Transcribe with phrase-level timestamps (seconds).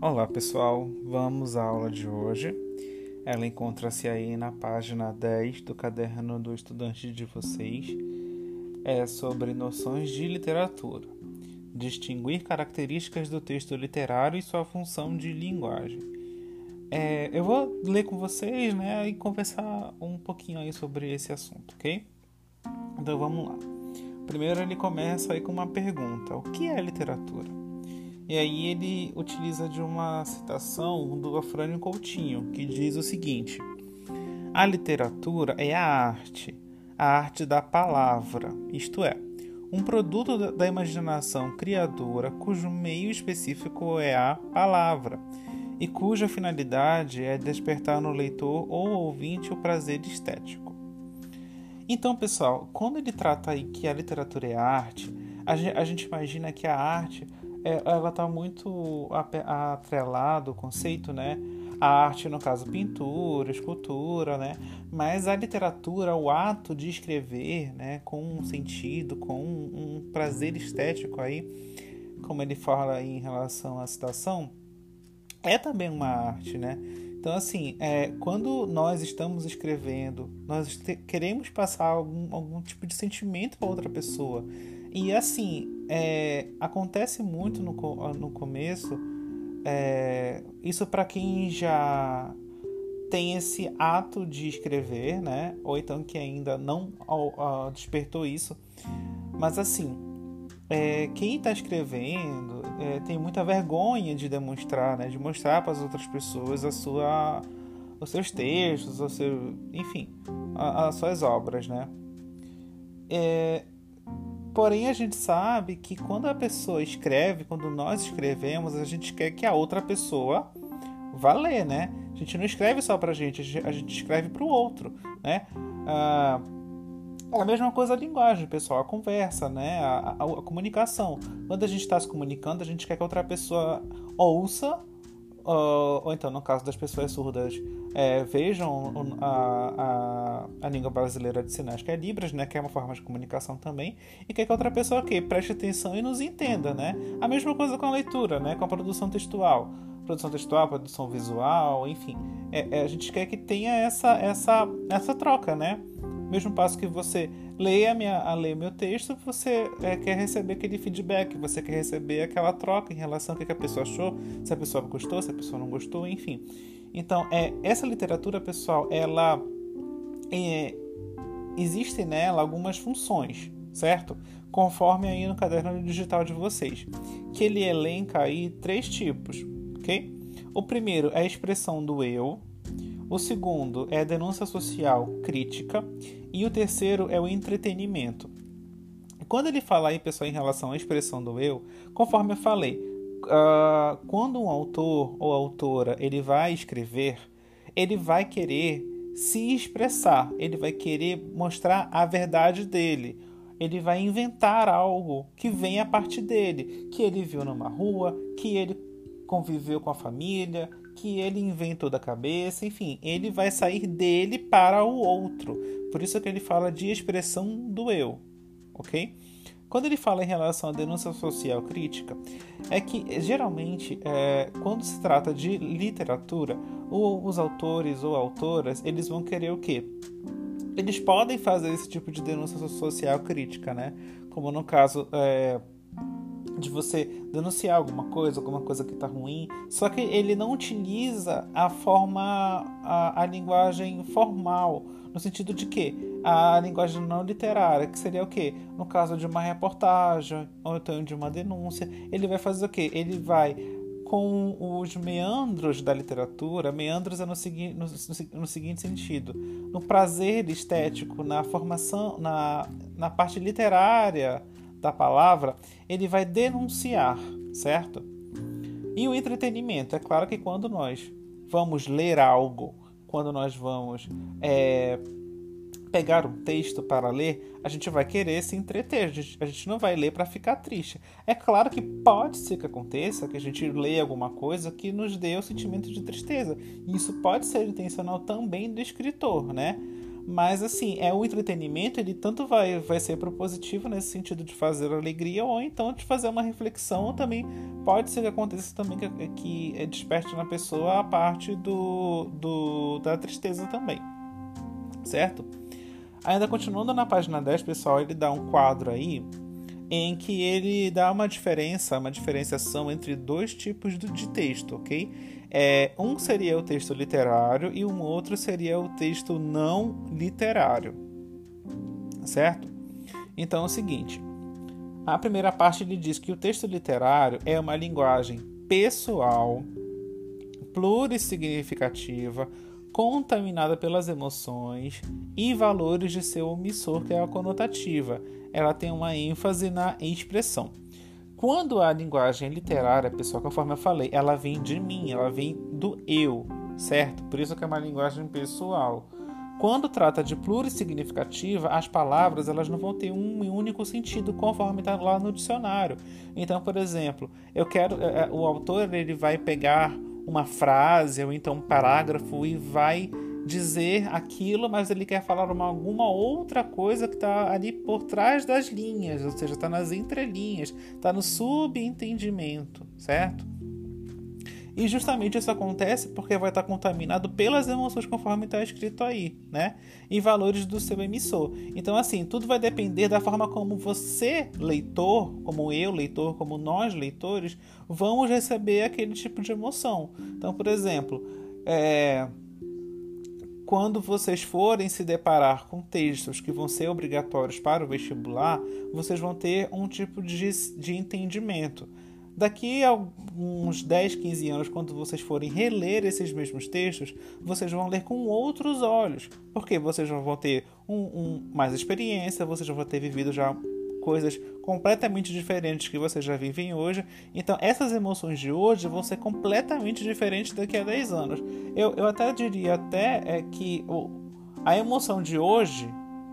[0.00, 2.54] Olá pessoal, vamos à aula de hoje.
[3.26, 7.88] Ela encontra-se aí na página 10 do caderno do estudante de vocês.
[8.84, 11.08] É sobre noções de literatura.
[11.74, 16.00] Distinguir características do texto literário e sua função de linguagem.
[16.92, 21.74] É, eu vou ler com vocês né, e conversar um pouquinho aí sobre esse assunto,
[21.74, 22.06] ok?
[23.00, 23.58] Então vamos lá.
[24.28, 27.67] Primeiro ele começa aí com uma pergunta: O que é literatura?
[28.28, 33.58] E aí ele utiliza de uma citação do Afrânio Coutinho, que diz o seguinte:
[34.52, 36.54] A literatura é a arte,
[36.98, 39.16] a arte da palavra, isto é,
[39.72, 45.18] um produto da imaginação criadora cujo meio específico é a palavra
[45.80, 50.74] e cuja finalidade é despertar no leitor ou ouvinte o prazer estético.
[51.88, 55.14] Então, pessoal, quando ele trata aí que a literatura é arte,
[55.46, 57.26] a gente imagina que a arte
[57.64, 59.08] ela está muito
[59.44, 61.38] atrelada o conceito, né?
[61.80, 64.56] A arte, no caso, pintura, escultura, né?
[64.90, 68.00] Mas a literatura, o ato de escrever, né?
[68.04, 71.46] Com um sentido, com um, prazer estético aí,
[72.22, 74.50] como ele fala em relação à citação,
[75.42, 76.78] é também uma arte, né?
[77.20, 83.58] Então, assim, é, quando nós estamos escrevendo, nós queremos passar algum, algum tipo de sentimento
[83.58, 84.44] para outra pessoa.
[84.92, 87.72] E assim, é, acontece muito no,
[88.14, 88.98] no começo,
[89.64, 92.34] é, isso para quem já
[93.10, 95.56] tem esse ato de escrever, né?
[95.64, 96.92] Ou então que ainda não
[97.72, 98.56] despertou isso.
[99.38, 99.96] Mas assim,
[100.68, 105.08] é, quem está escrevendo é, tem muita vergonha de demonstrar, né?
[105.08, 107.42] De mostrar para as outras pessoas a sua,
[107.98, 110.08] os seus textos, o seu, enfim,
[110.54, 111.88] a, as suas obras, né?
[113.08, 113.64] É,
[114.58, 119.30] Porém, a gente sabe que quando a pessoa escreve, quando nós escrevemos, a gente quer
[119.30, 120.50] que a outra pessoa
[121.14, 121.94] vá ler, né?
[122.12, 124.92] A gente não escreve só pra gente, a gente escreve pro outro,
[125.22, 125.46] né?
[125.86, 126.40] Ah,
[127.32, 129.78] é a mesma coisa a linguagem, pessoal, a conversa, né?
[129.78, 131.20] A, a, a comunicação.
[131.46, 133.80] Quando a gente está se comunicando, a gente quer que a outra pessoa
[134.16, 134.76] ouça
[135.44, 137.54] ou, ou então, no caso das pessoas surdas,
[137.94, 139.74] é, vejam a,
[140.62, 143.02] a, a, língua brasileira de sinais, que é Libras, né, que é uma forma de
[143.02, 143.96] comunicação também,
[144.28, 146.94] e quer que outra pessoa que preste atenção e nos entenda, né?
[147.20, 149.70] A mesma coisa com a leitura, né, com a produção textual.
[150.04, 152.16] Produção textual, produção visual, enfim.
[152.50, 155.78] É, é, a gente quer que tenha essa, essa, essa troca, né?
[156.30, 160.78] mesmo passo que você leia minha, a ler meu texto, você é, quer receber aquele
[160.78, 164.56] feedback, você quer receber aquela troca em relação ao que a pessoa achou, se a
[164.56, 166.44] pessoa gostou, se a pessoa não gostou, enfim.
[166.92, 169.40] Então, é, essa literatura, pessoal, ela
[170.30, 170.74] é,
[171.56, 174.16] existe nela algumas funções, certo?
[174.50, 176.86] Conforme aí no caderno digital de vocês,
[177.32, 179.44] que ele elenca aí três tipos,
[179.78, 180.16] ok?
[180.54, 182.40] O primeiro é a expressão do eu,
[183.10, 185.84] o segundo é a denúncia social crítica
[186.32, 188.30] e o terceiro é o entretenimento.
[189.28, 191.62] Quando ele fala aí, pessoal, em relação à expressão do eu,
[191.92, 192.80] conforme eu falei,
[193.24, 197.18] uh, quando um autor ou autora ele vai escrever,
[197.74, 198.84] ele vai querer
[199.14, 203.18] se expressar, ele vai querer mostrar a verdade dele,
[203.58, 208.56] ele vai inventar algo que vem a partir dele, que ele viu numa rua, que
[208.56, 208.76] ele
[209.26, 214.84] conviveu com a família, que ele inventou da cabeça, enfim, ele vai sair dele para
[214.84, 215.56] o outro.
[215.92, 218.18] Por isso que ele fala de expressão do eu,
[218.74, 219.14] ok?
[219.68, 222.16] Quando ele fala em relação à denúncia social crítica,
[222.70, 226.56] é que geralmente, é, quando se trata de literatura,
[226.90, 229.84] ou os autores ou autoras, eles vão querer o quê?
[230.74, 233.92] Eles podem fazer esse tipo de denúncia social crítica, né?
[234.30, 235.60] Como no caso, é,
[236.58, 241.48] de você denunciar alguma coisa, alguma coisa que está ruim, só que ele não utiliza
[241.54, 247.98] a forma, a, a linguagem formal, no sentido de que a linguagem não literária, que
[247.98, 248.54] seria o quê?
[248.76, 252.90] No caso de uma reportagem ou então de uma denúncia, ele vai fazer o quê?
[252.92, 253.56] Ele vai
[254.04, 259.80] com os meandros da literatura, meandros é no, segui no, no, no, seguinte sentido, no
[259.80, 264.42] prazer estético, na formação, na, na parte literária
[264.80, 265.56] da palavra,
[265.88, 267.18] ele vai denunciar,
[267.52, 268.02] certo?
[268.96, 271.12] E o entretenimento, é claro que quando nós
[271.48, 272.74] vamos ler algo,
[273.06, 274.08] quando nós vamos
[274.40, 274.98] é,
[275.90, 279.68] pegar um texto para ler, a gente vai querer se entreter, a gente, a gente
[279.68, 281.00] não vai ler para ficar triste.
[281.26, 285.16] É claro que pode ser que aconteça que a gente leia alguma coisa que nos
[285.16, 286.56] dê o sentimento de tristeza.
[286.86, 289.78] E isso pode ser intencional também do escritor, né?
[290.30, 294.92] Mas assim, é o entretenimento, ele tanto vai, vai ser propositivo nesse sentido de fazer
[294.92, 297.46] alegria, ou então de fazer uma reflexão, também
[297.82, 303.16] pode ser que aconteça também que, que desperte na pessoa a parte do, do, da
[303.16, 303.98] tristeza também.
[305.02, 305.57] Certo?
[306.28, 309.24] Ainda continuando na página 10, pessoal, ele dá um quadro aí
[309.90, 315.10] em que ele dá uma diferença, uma diferenciação entre dois tipos de texto, ok?
[315.50, 320.94] É, um seria o texto literário e um outro seria o texto não literário,
[322.26, 322.68] certo?
[323.34, 324.20] Então é o seguinte:
[325.06, 328.38] a primeira parte ele diz que o texto literário é uma linguagem
[328.68, 329.62] pessoal,
[330.74, 332.46] plurissignificativa,
[332.92, 335.00] contaminada pelas emoções
[335.36, 338.20] e valores de seu omissor, que é a conotativa.
[338.52, 340.70] Ela tem uma ênfase na expressão.
[341.36, 346.02] Quando a linguagem literária, pessoal, conforme eu falei, ela vem de mim, ela vem do
[346.06, 346.44] eu,
[346.76, 347.22] certo?
[347.24, 349.06] Por isso que é uma linguagem pessoal.
[349.58, 354.94] Quando trata de plurissignificativa, as palavras elas não vão ter um único sentido conforme está
[354.96, 355.96] lá no dicionário.
[356.36, 359.92] Então, por exemplo, eu quero, é, é, o autor ele vai pegar
[360.28, 363.10] uma frase ou então um parágrafo e vai
[363.46, 368.44] dizer aquilo, mas ele quer falar uma, alguma outra coisa que está ali por trás
[368.44, 373.46] das linhas, ou seja, está nas entrelinhas, está no subentendimento, certo?
[374.78, 379.74] E justamente isso acontece porque vai estar contaminado pelas emoções conforme está escrito aí, né?
[380.08, 381.50] E valores do seu emissor.
[381.74, 386.94] Então, assim, tudo vai depender da forma como você, leitor, como eu, leitor, como nós,
[386.94, 387.58] leitores,
[387.88, 390.10] vamos receber aquele tipo de emoção.
[390.36, 391.26] Então, por exemplo,
[391.66, 392.28] é
[393.66, 398.60] quando vocês forem se deparar com textos que vão ser obrigatórios para o vestibular,
[398.94, 401.88] vocês vão ter um tipo de, de entendimento.
[402.38, 402.96] Daqui a
[403.38, 408.26] uns 10, 15 anos, quando vocês forem reler esses mesmos textos, vocês vão ler com
[408.26, 413.56] outros olhos, porque vocês vão ter um, um, mais experiência, vocês vão ter vivido já
[414.02, 417.04] coisas completamente diferentes que vocês já vivem hoje.
[417.34, 421.42] Então, essas emoções de hoje vão ser completamente diferentes daqui a 10 anos.
[421.76, 424.10] Eu, eu até diria até é, que o,
[424.64, 425.88] a emoção de hoje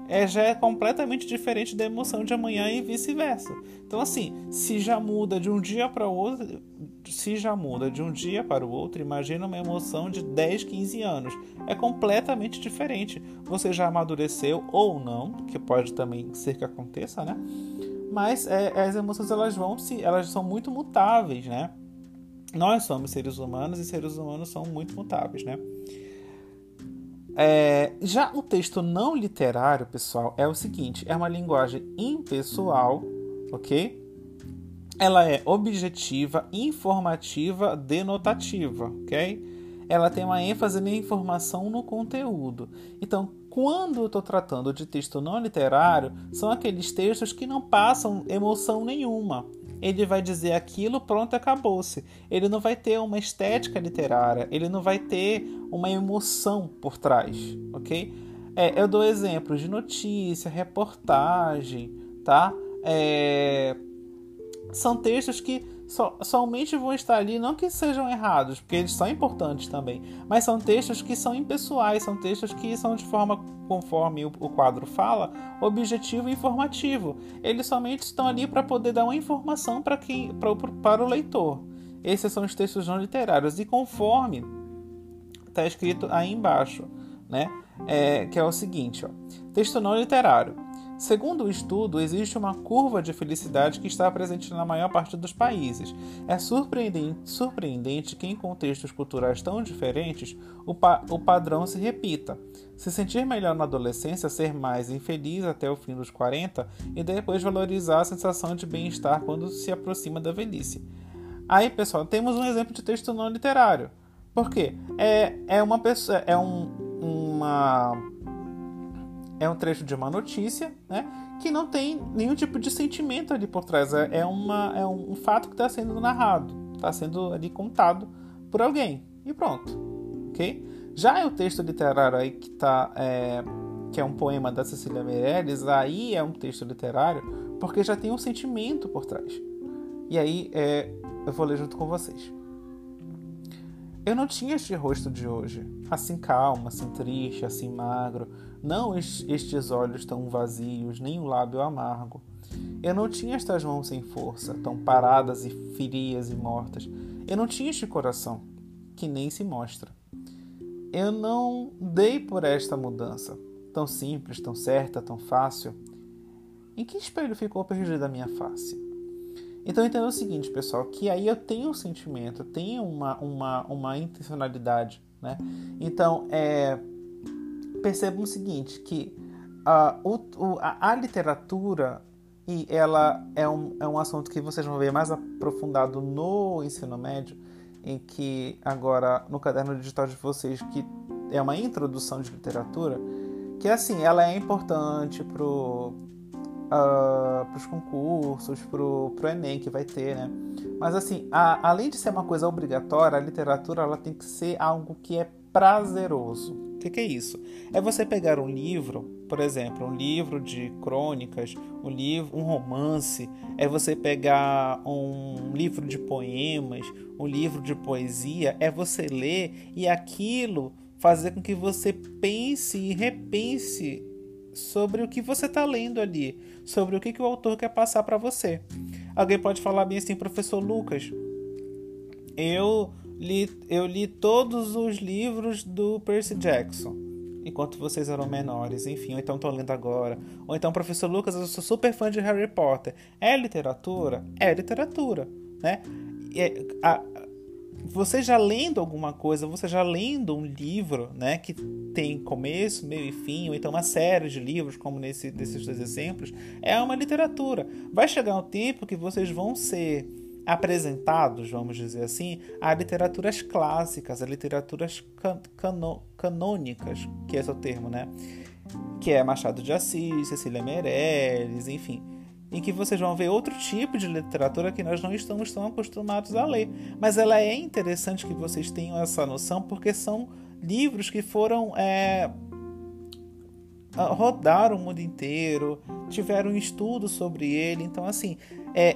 [0.08, 3.54] é, já é completamente diferente da emoção de amanhã e vice-versa.
[3.86, 6.62] Então, assim, se já muda de um dia para o outro,
[7.06, 11.02] se já muda de um dia para o outro, imagina uma emoção de 10, 15
[11.02, 11.34] anos.
[11.68, 13.22] É completamente diferente.
[13.44, 17.38] Você já amadureceu ou não, que pode também ser que aconteça, né?
[18.12, 21.72] Mas é, as emoções elas vão se, elas são muito mutáveis, né?
[22.54, 25.60] Nós somos seres humanos e seres humanos são muito mutáveis, né?
[27.36, 33.04] É, já o texto não literário, pessoal, é o seguinte: é uma linguagem impessoal,
[33.52, 34.06] ok?
[34.98, 39.56] ela é objetiva, informativa, denotativa, ok?
[39.88, 42.70] Ela tem uma ênfase na informação no conteúdo.
[43.02, 48.26] Então, quando eu estou tratando de texto não literário, são aqueles textos que não passam
[48.28, 49.46] emoção nenhuma.
[49.82, 52.04] Ele vai dizer aquilo, pronto, acabou-se.
[52.30, 57.38] Ele não vai ter uma estética literária, ele não vai ter uma emoção por trás,
[57.74, 58.14] ok?
[58.56, 61.92] É, eu dou exemplos de notícia, reportagem,
[62.24, 62.54] tá?
[62.84, 63.76] É,
[64.72, 69.08] são textos que so, somente vão estar ali, não que sejam errados, porque eles são
[69.08, 74.26] importantes também, mas são textos que são impessoais, são textos que são de forma, conforme
[74.26, 77.18] o, o quadro fala, objetivo e informativo.
[77.44, 81.64] Eles somente estão ali para poder dar uma informação para quem, pra, para o leitor.
[82.04, 84.46] Esses são os textos não literários, e conforme
[85.48, 86.86] está escrito aí embaixo,
[87.30, 87.50] né?
[87.88, 89.10] É, que é o seguinte: ó,
[89.54, 90.65] texto não literário
[90.98, 95.34] Segundo o estudo, existe uma curva de felicidade que está presente na maior parte dos
[95.34, 95.94] países.
[96.26, 102.40] É surpreendente, que, em contextos culturais tão diferentes, o, pa o padrão se repita.
[102.78, 107.44] Se sentir melhor na adolescência, ser mais infeliz até o fim dos 40 e depois
[107.44, 110.82] valorizar a sensação de bem-estar quando se aproxima da velhice.
[111.48, 113.92] Aí, pessoal, temos um exemplo de texto não literário.
[114.34, 114.74] Por quê?
[114.98, 116.20] É, é uma pessoa.
[116.26, 116.70] É um,
[117.02, 118.15] uma
[119.40, 121.06] é um trecho de uma notícia, né?
[121.42, 123.94] Que não tem nenhum tipo de sentimento ali por trás.
[123.94, 128.08] É, é uma, é um, fato que está sendo narrado, está sendo ali contado
[128.50, 129.04] por alguém.
[129.26, 129.78] E pronto,
[130.30, 130.92] ok?
[130.96, 133.44] Já é o texto literário aí que tá, é,
[133.92, 137.22] que é um poema da Cecília Meirelles, aí é um texto literário
[137.60, 139.42] porque já tem um sentimento por trás.
[140.10, 140.90] E aí é,
[141.26, 142.32] eu vou ler junto com vocês.
[144.06, 148.28] Eu não tinha este rosto de hoje, assim calmo, assim triste, assim magro,
[148.62, 152.22] não estes olhos tão vazios, nem o lábio amargo.
[152.82, 156.88] Eu não tinha estas mãos sem força, tão paradas e frias e mortas.
[157.28, 158.42] Eu não tinha este coração,
[158.96, 159.92] que nem se mostra.
[160.94, 163.38] Eu não dei por esta mudança.
[163.74, 165.76] tão simples, tão certa, tão fácil,
[166.78, 168.80] em que espelho ficou perdida a minha face?
[169.66, 173.66] Então entenda o seguinte, pessoal, que aí eu tenho um sentimento, eu tenho uma, uma,
[173.66, 175.38] uma intencionalidade, né?
[175.80, 176.78] Então, é,
[177.82, 179.16] percebam o seguinte, que
[179.66, 180.20] a, o,
[180.60, 182.02] a, a literatura
[182.48, 186.98] e ela é um, é um assunto que vocês vão ver mais aprofundado no ensino
[186.98, 187.36] médio,
[187.84, 190.86] em que agora no caderno digital de vocês, que
[191.32, 193.00] é uma introdução de literatura,
[193.60, 195.94] que assim, ela é importante pro
[196.76, 200.30] uh, para os concursos, pro, pro Enem que vai ter, né?
[200.80, 204.62] Mas assim, a, além de ser uma coisa obrigatória, a literatura ela tem que ser
[204.62, 206.54] algo que é prazeroso.
[206.76, 207.40] O que, que, é isso?
[207.74, 213.30] É você pegar um livro, por exemplo, um livro de crônicas, um livro, um romance,
[213.58, 216.86] é você pegar um livro de poemas,
[217.18, 222.94] um livro de poesia, é você ler e aquilo fazer com que você pense e
[222.94, 224.04] repense
[224.56, 228.04] sobre o que você está lendo ali, sobre o que, que o autor quer passar
[228.04, 228.62] para você.
[229.16, 231.12] Alguém pode falar bem assim, professor Lucas,
[232.36, 237.06] eu li, eu li todos os livros do Percy Jackson
[237.46, 240.18] enquanto vocês eram menores, enfim, ou então estou lendo agora.
[240.48, 242.96] Ou então, professor Lucas, eu sou super fã de Harry Potter.
[243.22, 244.26] É literatura?
[244.40, 245.30] É literatura,
[245.62, 245.84] né?
[246.36, 247.02] É, a,
[247.86, 253.06] você já lendo alguma coisa, você já lendo um livro, né, que tem começo, meio
[253.06, 256.96] e fim, ou então uma série de livros, como nesse, nesses dois exemplos, é uma
[256.96, 257.68] literatura.
[257.94, 260.08] Vai chegar um tempo que vocês vão ser
[260.46, 267.56] apresentados, vamos dizer assim, a literaturas clássicas, a literaturas can cano canônicas, que é o
[267.56, 268.08] termo, né?
[269.02, 272.02] Que é Machado de Assis, Cecília Meirelles, enfim,
[272.56, 276.34] em que vocês vão ver outro tipo de literatura que nós não estamos tão acostumados
[276.36, 276.70] a ler.
[276.98, 280.30] Mas ela é interessante que vocês tenham essa noção porque são
[280.64, 282.32] livros que foram é,
[283.94, 287.84] rodaram o mundo inteiro, tiveram estudo sobre ele.
[287.84, 288.38] Então, assim,
[288.74, 288.96] é,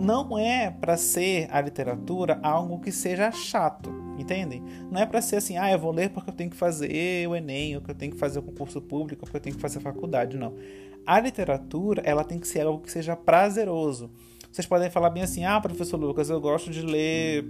[0.00, 4.62] não é para ser a literatura algo que seja chato, entendem?
[4.90, 7.36] Não é para ser assim, ah, eu vou ler porque eu tenho que fazer o
[7.36, 9.60] Enem, ou que eu tenho que fazer o concurso público, ou porque eu tenho que
[9.60, 10.54] fazer a faculdade, não.
[11.08, 14.10] A literatura, ela tem que ser algo que seja prazeroso.
[14.52, 17.46] Vocês podem falar bem assim, ah, professor Lucas, eu gosto de ler,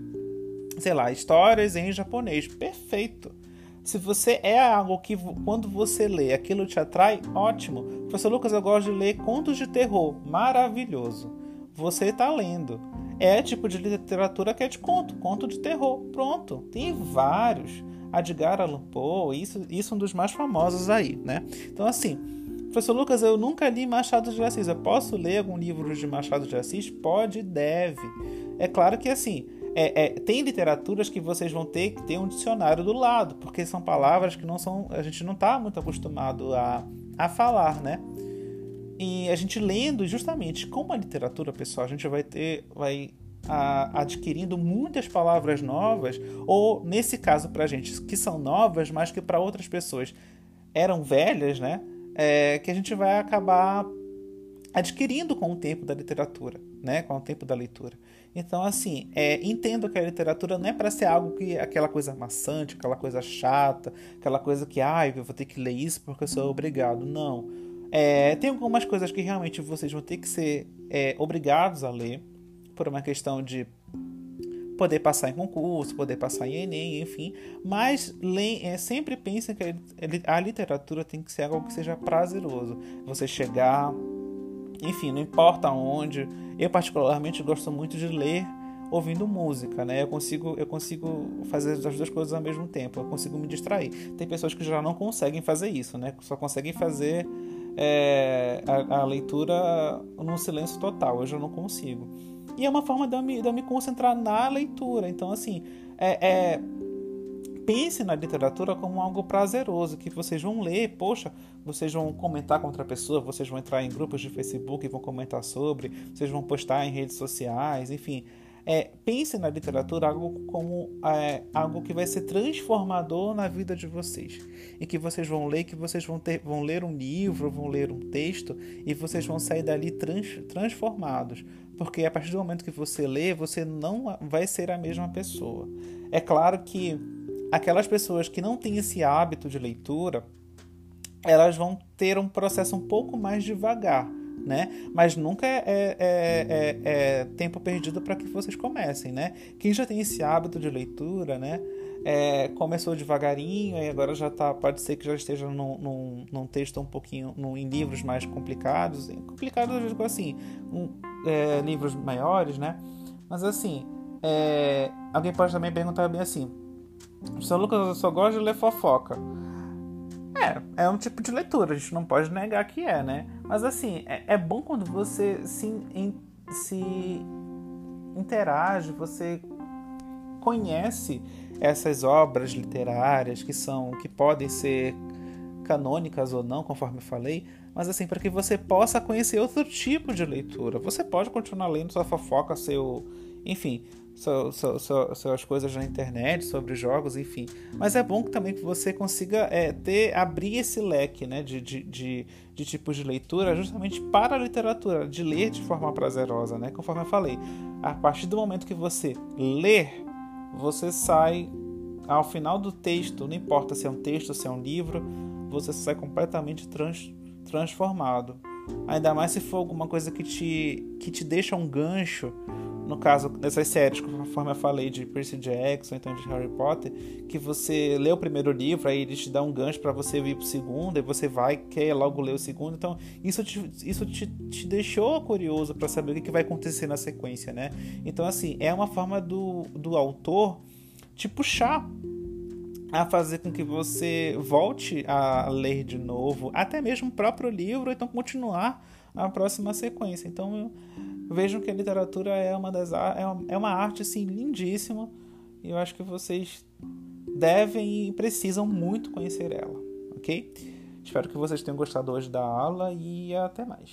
[0.78, 2.46] sei lá, histórias em japonês.
[2.46, 3.34] Perfeito.
[3.82, 7.82] Se você é algo que quando você lê aquilo te atrai, ótimo.
[7.82, 10.14] Professor Lucas, eu gosto de ler contos de terror.
[10.24, 11.36] Maravilhoso
[11.74, 12.80] você está lendo.
[13.20, 16.00] É tipo de literatura que é de conto, conto de terror.
[16.12, 17.84] Pronto, tem vários.
[18.16, 18.82] Edgar Allan
[19.34, 21.44] isso, isso é um dos mais famosos aí, né?
[21.66, 22.37] Então, assim,
[22.70, 24.68] professor Lucas, eu nunca li Machado de Assis.
[24.68, 26.90] Eu posso ler algum livro de Machado de Assis?
[26.90, 28.00] Pode, deve.
[28.58, 32.26] É claro que, assim, é, é, tem literaturas que vocês vão ter que ter um
[32.26, 36.54] dicionário do lado, porque são palavras que não são, a gente não está muito acostumado
[36.54, 36.84] a,
[37.16, 38.00] a falar, né?
[38.98, 43.10] E a gente lendo, justamente como a literatura, pessoal, a gente vai ter, vai
[43.46, 49.22] a, adquirindo muitas palavras novas, ou nesse caso para gente, que são novas, mas que
[49.22, 50.12] para outras pessoas
[50.74, 51.80] eram velhas, né?
[52.18, 53.86] É, que a gente vai acabar
[54.74, 57.02] adquirindo com o tempo da literatura, né?
[57.02, 57.96] Com o tempo da leitura.
[58.34, 62.14] Então, assim, é, entendo que a literatura não é para ser algo que aquela coisa
[62.14, 66.00] maçante, aquela coisa chata, aquela coisa que, ai, ah, eu vou ter que ler isso
[66.02, 67.06] porque eu sou obrigado.
[67.06, 67.48] Não.
[67.90, 72.20] É, tem algumas coisas que realmente vocês vão ter que ser é, obrigados a ler,
[72.74, 73.66] por uma questão de
[74.78, 77.34] poder passar em concurso, poder passar em Enem, enfim.
[77.62, 78.14] Mas
[78.62, 79.74] é, sempre pensem que
[80.26, 82.78] a literatura tem que ser algo que seja prazeroso.
[83.04, 83.92] Você chegar,
[84.80, 86.26] enfim, não importa onde.
[86.58, 88.46] Eu particularmente gosto muito de ler
[88.90, 90.02] ouvindo música, né?
[90.02, 93.00] Eu consigo, eu consigo fazer as duas coisas ao mesmo tempo.
[93.00, 93.90] Eu consigo me distrair.
[94.16, 96.14] Tem pessoas que já não conseguem fazer isso, né?
[96.20, 97.26] Só conseguem fazer
[97.76, 101.24] é, a, a, leitura num silêncio total.
[101.24, 102.08] Eu não consigo.
[102.56, 105.08] E é uma forma de eu me, de eu me concentrar na leitura.
[105.08, 105.62] Então, assim,
[105.96, 106.60] é, é,
[107.68, 111.30] pense na literatura como algo prazeroso, que vocês vão ler, poxa,
[111.64, 115.00] vocês vão comentar com outra pessoa, vocês vão entrar em grupos de Facebook e vão
[115.00, 118.24] comentar sobre, vocês vão postar em redes sociais, enfim.
[118.64, 123.86] É, pense na literatura algo como é, algo que vai ser transformador na vida de
[123.86, 124.46] vocês.
[124.78, 127.90] E que vocês vão ler, que vocês vão, ter, vão ler um livro, vão ler
[127.90, 131.44] um texto e vocês vão sair dali trans, transformados.
[131.78, 135.68] Porque a partir do momento que você lê, você não vai ser a mesma pessoa.
[136.10, 136.98] É claro que
[137.52, 140.26] aquelas pessoas que não têm esse hábito de leitura,
[141.24, 144.10] elas vão ter um processo um pouco mais devagar
[144.48, 144.68] né?
[144.94, 149.34] Mas nunca é, é, é, é tempo perdido para que vocês comecem, né?
[149.58, 151.60] Quem já tem esse hábito de leitura, né?
[152.04, 156.46] É, começou devagarinho e agora já tá, pode ser que já esteja num, num, num
[156.46, 160.36] texto um pouquinho, num, em livros mais complicados, complicados eu digo assim,
[160.72, 160.88] um,
[161.26, 162.78] é, livros maiores, né?
[163.28, 163.86] Mas assim,
[164.22, 166.50] é, alguém pode também perguntar bem assim,
[167.40, 169.18] seu Lucas eu só gosta de ler fofoca.
[170.36, 173.26] É, é um tipo de leitura, a gente não pode negar que é, né?
[173.42, 176.14] Mas assim, é, é bom quando você se, in,
[176.48, 176.80] se
[178.16, 179.42] interage, você
[180.40, 181.20] conhece
[181.60, 184.94] essas obras literárias que são que podem ser
[185.64, 190.14] canônicas ou não, conforme eu falei, mas assim, para que você possa conhecer outro tipo
[190.14, 190.78] de leitura.
[190.78, 193.06] Você pode continuar lendo sua fofoca, seu,
[193.44, 193.84] enfim,
[194.18, 197.46] seu, seu, seu, suas coisas na internet, sobre jogos, enfim.
[197.74, 201.82] Mas é bom também que você consiga é, ter, abrir esse leque né, de, de,
[201.84, 206.70] de, de, tipos de leitura justamente para a literatura, de ler de forma prazerosa, né?
[206.72, 207.38] Conforme eu falei.
[207.80, 209.86] A partir do momento que você lê,
[210.54, 211.50] você sai
[212.06, 215.02] ao final do texto, não importa se é um texto, se é um livro,
[215.50, 217.12] você sai completamente trans,
[217.44, 218.36] transformado.
[218.86, 222.32] Ainda mais se for alguma coisa que te, que te deixa um gancho
[222.88, 226.90] no caso dessas séries, conforme eu falei de Percy Jackson, então de Harry Potter,
[227.28, 230.34] que você lê o primeiro livro, aí ele te dá um gancho para você vir
[230.34, 232.74] pro segundo, e você vai quer logo ler o segundo.
[232.74, 236.86] Então, isso te, isso te, te deixou curioso para saber o que, que vai acontecer
[236.86, 237.70] na sequência, né?
[238.06, 240.58] Então, assim, é uma forma do, do autor
[241.14, 241.86] te puxar
[242.90, 247.92] a fazer com que você volte a ler de novo, até mesmo o próprio livro,
[247.92, 248.82] então continuar
[249.14, 250.26] a próxima sequência.
[250.26, 250.72] Então,
[251.30, 255.10] Vejam que a literatura é uma das é é uma arte assim lindíssima
[255.62, 256.64] e eu acho que vocês
[257.36, 259.78] devem e precisam muito conhecer ela,
[260.16, 260.52] ok?
[261.04, 263.90] Espero que vocês tenham gostado hoje da aula e até mais.